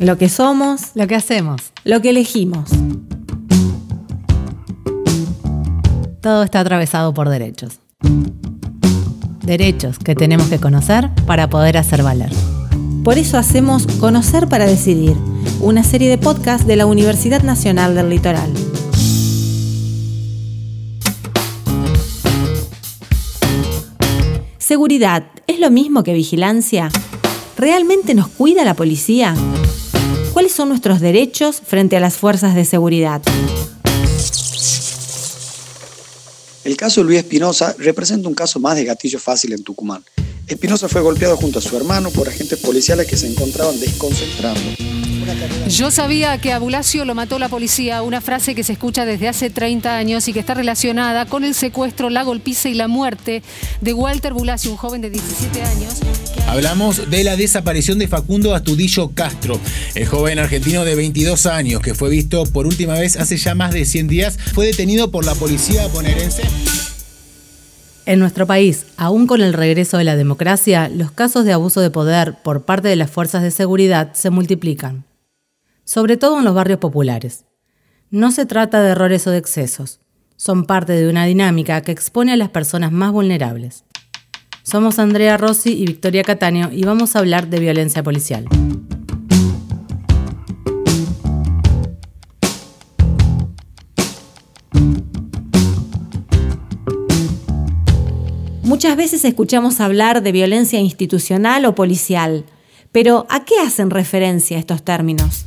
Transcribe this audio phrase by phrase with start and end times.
[0.00, 2.70] Lo que somos, lo que hacemos, lo que elegimos.
[6.22, 7.80] Todo está atravesado por derechos.
[9.42, 12.30] Derechos que tenemos que conocer para poder hacer valer.
[13.04, 15.18] Por eso hacemos Conocer para Decidir,
[15.60, 18.50] una serie de podcasts de la Universidad Nacional del Litoral.
[24.56, 26.88] Seguridad, ¿es lo mismo que vigilancia?
[27.58, 29.34] ¿Realmente nos cuida la policía?
[30.60, 33.22] ¿Cuáles son nuestros derechos frente a las fuerzas de seguridad?
[36.64, 40.04] El caso Luis Espinosa representa un caso más de gatillo fácil en Tucumán.
[40.50, 44.60] Espinosa fue golpeado junto a su hermano por agentes policiales que se encontraban desconcentrando.
[45.68, 49.28] Yo sabía que a Bulacio lo mató la policía, una frase que se escucha desde
[49.28, 53.44] hace 30 años y que está relacionada con el secuestro, la golpiza y la muerte
[53.80, 55.94] de Walter Bulacio, un joven de 17 años.
[56.48, 59.60] Hablamos de la desaparición de Facundo Astudillo Castro,
[59.94, 63.72] el joven argentino de 22 años que fue visto por última vez hace ya más
[63.72, 66.42] de 100 días, fue detenido por la policía bonaerense.
[68.10, 71.92] En nuestro país, aún con el regreso de la democracia, los casos de abuso de
[71.92, 75.04] poder por parte de las fuerzas de seguridad se multiplican,
[75.84, 77.44] sobre todo en los barrios populares.
[78.10, 80.00] No se trata de errores o de excesos,
[80.34, 83.84] son parte de una dinámica que expone a las personas más vulnerables.
[84.64, 88.44] Somos Andrea Rossi y Victoria Cataño y vamos a hablar de violencia policial.
[98.80, 102.46] Muchas veces escuchamos hablar de violencia institucional o policial,
[102.92, 105.44] pero ¿a qué hacen referencia estos términos?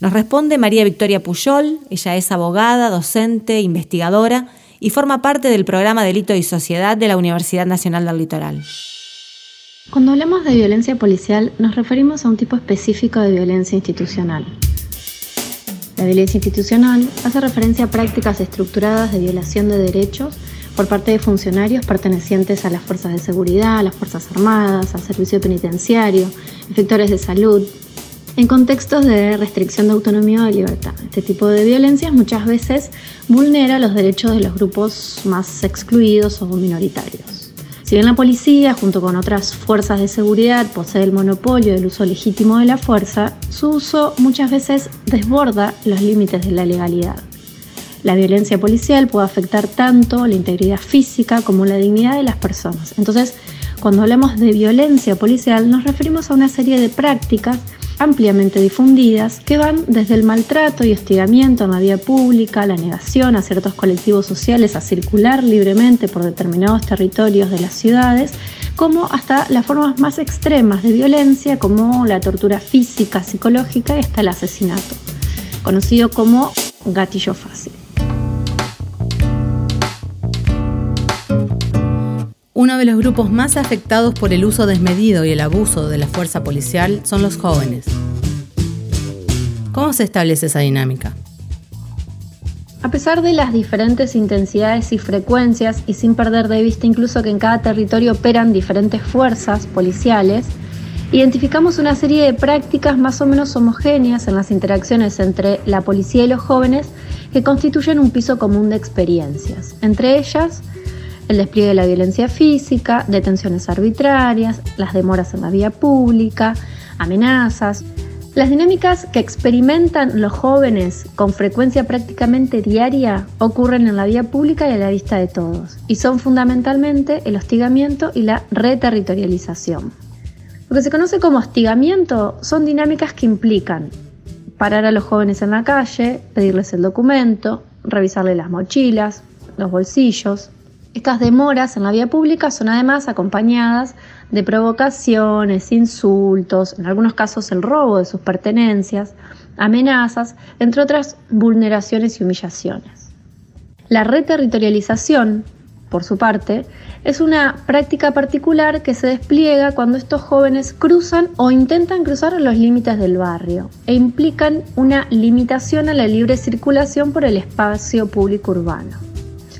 [0.00, 4.48] Nos responde María Victoria Puyol, ella es abogada, docente, investigadora
[4.80, 8.64] y forma parte del programa Delito y Sociedad de la Universidad Nacional del Litoral.
[9.90, 14.44] Cuando hablamos de violencia policial nos referimos a un tipo específico de violencia institucional.
[15.98, 20.32] La violencia institucional hace referencia a prácticas estructuradas de violación de derechos
[20.76, 25.02] por parte de funcionarios pertenecientes a las fuerzas de seguridad, a las Fuerzas Armadas, al
[25.02, 26.30] servicio penitenciario,
[26.70, 27.66] efectores de salud,
[28.36, 30.94] en contextos de restricción de autonomía o de libertad.
[31.02, 32.90] Este tipo de violencias muchas veces
[33.26, 37.37] vulnera los derechos de los grupos más excluidos o minoritarios.
[37.88, 42.04] Si bien la policía, junto con otras fuerzas de seguridad, posee el monopolio del uso
[42.04, 47.16] legítimo de la fuerza, su uso muchas veces desborda los límites de la legalidad.
[48.02, 52.92] La violencia policial puede afectar tanto la integridad física como la dignidad de las personas.
[52.98, 53.36] Entonces,
[53.80, 57.56] cuando hablamos de violencia policial, nos referimos a una serie de prácticas
[57.98, 63.36] ampliamente difundidas que van desde el maltrato y hostigamiento en la vía pública, la negación
[63.36, 68.32] a ciertos colectivos sociales a circular libremente por determinados territorios de las ciudades,
[68.76, 74.20] como hasta las formas más extremas de violencia como la tortura física, psicológica y hasta
[74.20, 74.94] el asesinato,
[75.62, 76.52] conocido como
[76.84, 77.77] gatillo fácil.
[82.58, 86.08] Uno de los grupos más afectados por el uso desmedido y el abuso de la
[86.08, 87.84] fuerza policial son los jóvenes.
[89.70, 91.14] ¿Cómo se establece esa dinámica?
[92.82, 97.30] A pesar de las diferentes intensidades y frecuencias, y sin perder de vista incluso que
[97.30, 100.44] en cada territorio operan diferentes fuerzas policiales,
[101.12, 106.24] identificamos una serie de prácticas más o menos homogéneas en las interacciones entre la policía
[106.24, 106.88] y los jóvenes
[107.32, 109.76] que constituyen un piso común de experiencias.
[109.80, 110.60] Entre ellas,
[111.28, 116.54] el despliegue de la violencia física, detenciones arbitrarias, las demoras en la vía pública,
[116.98, 117.84] amenazas.
[118.34, 124.68] Las dinámicas que experimentan los jóvenes con frecuencia prácticamente diaria ocurren en la vía pública
[124.68, 129.92] y a la vista de todos, y son fundamentalmente el hostigamiento y la reterritorialización.
[130.68, 133.90] Lo que se conoce como hostigamiento son dinámicas que implican
[134.58, 139.22] parar a los jóvenes en la calle, pedirles el documento, revisarles las mochilas,
[139.56, 140.50] los bolsillos,
[140.98, 143.94] estas demoras en la vía pública son además acompañadas
[144.32, 149.14] de provocaciones, insultos, en algunos casos el robo de sus pertenencias,
[149.56, 153.10] amenazas, entre otras vulneraciones y humillaciones.
[153.88, 155.44] La reterritorialización,
[155.88, 156.66] por su parte,
[157.04, 162.56] es una práctica particular que se despliega cuando estos jóvenes cruzan o intentan cruzar los
[162.56, 168.50] límites del barrio e implican una limitación a la libre circulación por el espacio público
[168.50, 169.07] urbano.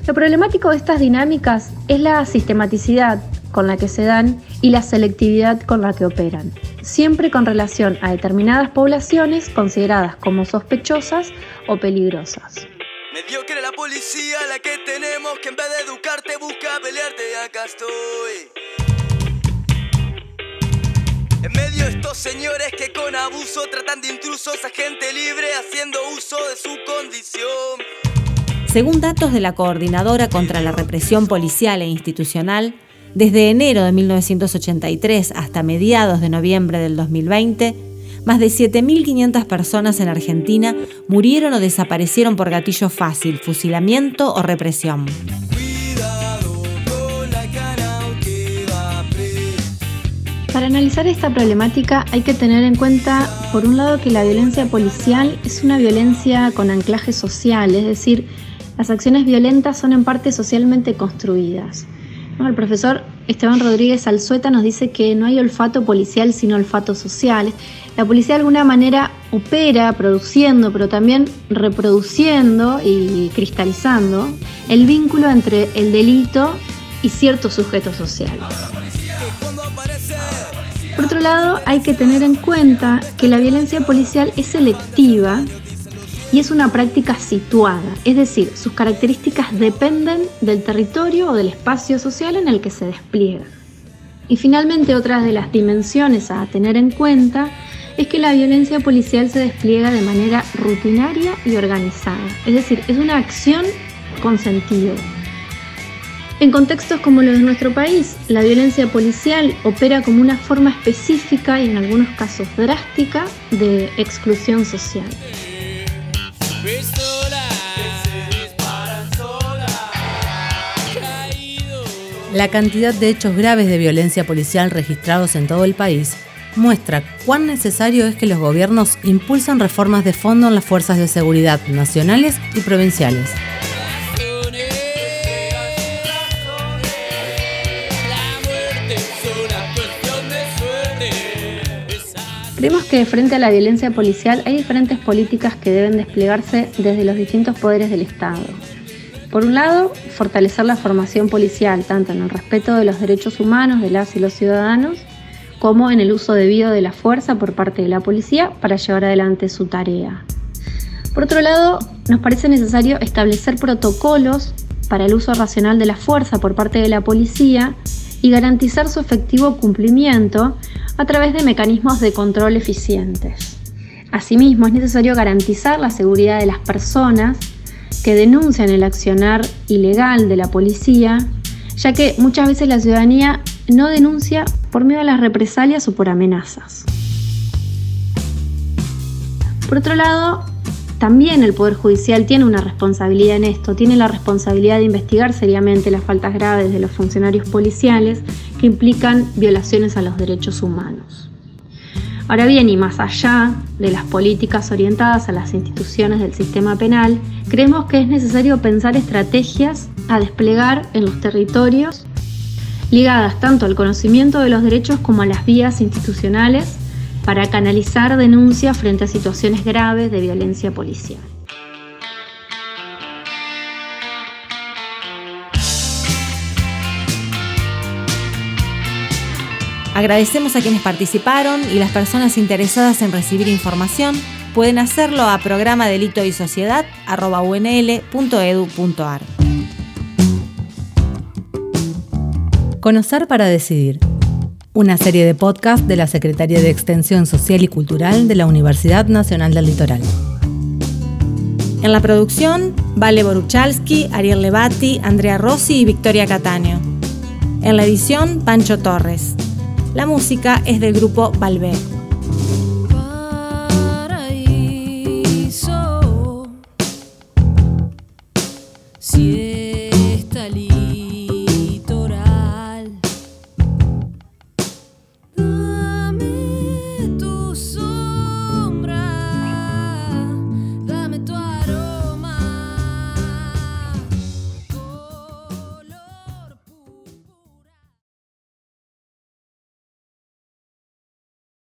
[0.09, 3.21] Lo problemático de estas dinámicas es la sistematicidad
[3.51, 6.51] con la que se dan y la selectividad con la que operan,
[6.81, 11.29] siempre con relación a determinadas poblaciones consideradas como sospechosas
[11.67, 12.55] o peligrosas.
[13.13, 17.65] Me que la policía la que tenemos que en vez de educarte busca pelearte acá
[17.65, 18.49] estoy.
[21.87, 26.75] estos señores que con abuso tratan de intrusos a gente libre haciendo uso de su
[26.85, 28.18] condición.
[28.71, 32.75] Según datos de la Coordinadora contra la Represión Policial e Institucional,
[33.15, 37.75] desde enero de 1983 hasta mediados de noviembre del 2020,
[38.25, 40.75] más de 7.500 personas en Argentina
[41.07, 45.07] murieron o desaparecieron por gatillo fácil, fusilamiento o represión.
[50.53, 54.67] Para analizar esta problemática hay que tener en cuenta, por un lado, que la violencia
[54.67, 58.27] policial es una violencia con anclaje social, es decir,
[58.79, 61.85] las acciones violentas son en parte socialmente construidas.
[62.39, 67.51] El profesor Esteban Rodríguez Alzueta nos dice que no hay olfato policial sino olfato social.
[67.97, 74.29] La policía de alguna manera opera produciendo, pero también reproduciendo y cristalizando
[74.69, 76.55] el vínculo entre el delito
[77.03, 78.39] y ciertos sujetos sociales.
[80.95, 85.43] Por otro lado, hay que tener en cuenta que la violencia policial es selectiva
[86.31, 91.97] y es una práctica situada, es decir, sus características dependen del territorio o del espacio
[91.99, 93.45] social en el que se despliega.
[94.27, 97.49] Y finalmente, otra de las dimensiones a tener en cuenta
[97.97, 102.97] es que la violencia policial se despliega de manera rutinaria y organizada, es decir, es
[102.97, 103.65] una acción
[104.21, 104.93] con sentido.
[106.39, 111.59] En contextos como los de nuestro país, la violencia policial opera como una forma específica
[111.59, 115.03] y en algunos casos drástica de exclusión social.
[122.33, 126.15] La cantidad de hechos graves de violencia policial registrados en todo el país
[126.55, 131.07] muestra cuán necesario es que los gobiernos impulsen reformas de fondo en las fuerzas de
[131.07, 133.31] seguridad nacionales y provinciales.
[142.55, 147.15] Creemos que frente a la violencia policial hay diferentes políticas que deben desplegarse desde los
[147.15, 148.43] distintos poderes del Estado.
[149.31, 153.79] Por un lado, fortalecer la formación policial, tanto en el respeto de los derechos humanos
[153.79, 154.97] de las y los ciudadanos,
[155.59, 159.05] como en el uso debido de la fuerza por parte de la policía para llevar
[159.05, 160.25] adelante su tarea.
[161.13, 161.79] Por otro lado,
[162.09, 164.53] nos parece necesario establecer protocolos
[164.87, 167.75] para el uso racional de la fuerza por parte de la policía
[168.21, 170.57] y garantizar su efectivo cumplimiento
[170.97, 173.57] a través de mecanismos de control eficientes.
[174.11, 177.37] Asimismo, es necesario garantizar la seguridad de las personas
[178.03, 181.19] que denuncian el accionar ilegal de la policía,
[181.75, 186.09] ya que muchas veces la ciudadanía no denuncia por miedo a las represalias o por
[186.09, 186.85] amenazas.
[189.67, 190.43] Por otro lado,
[190.99, 195.91] también el Poder Judicial tiene una responsabilidad en esto, tiene la responsabilidad de investigar seriamente
[195.91, 198.21] las faltas graves de los funcionarios policiales
[198.59, 201.28] que implican violaciones a los derechos humanos.
[202.29, 207.19] Ahora bien, y más allá de las políticas orientadas a las instituciones del sistema penal,
[207.49, 212.05] creemos que es necesario pensar estrategias a desplegar en los territorios
[212.91, 216.75] ligadas tanto al conocimiento de los derechos como a las vías institucionales
[217.25, 221.19] para canalizar denuncias frente a situaciones graves de violencia policial.
[229.93, 234.15] Agradecemos a quienes participaron y las personas interesadas en recibir información
[234.53, 236.85] pueden hacerlo a programa delito y sociedad
[242.79, 243.99] Conocer para decidir
[244.73, 249.07] una serie de podcast de la Secretaría de Extensión Social y Cultural de la Universidad
[249.07, 250.01] Nacional del Litoral.
[251.81, 256.79] En la producción, Vale Boruchalski, Ariel Levati, Andrea Rossi y Victoria Cataño.
[257.61, 259.35] En la edición, Pancho Torres.
[259.93, 261.98] La música es del grupo Valvé.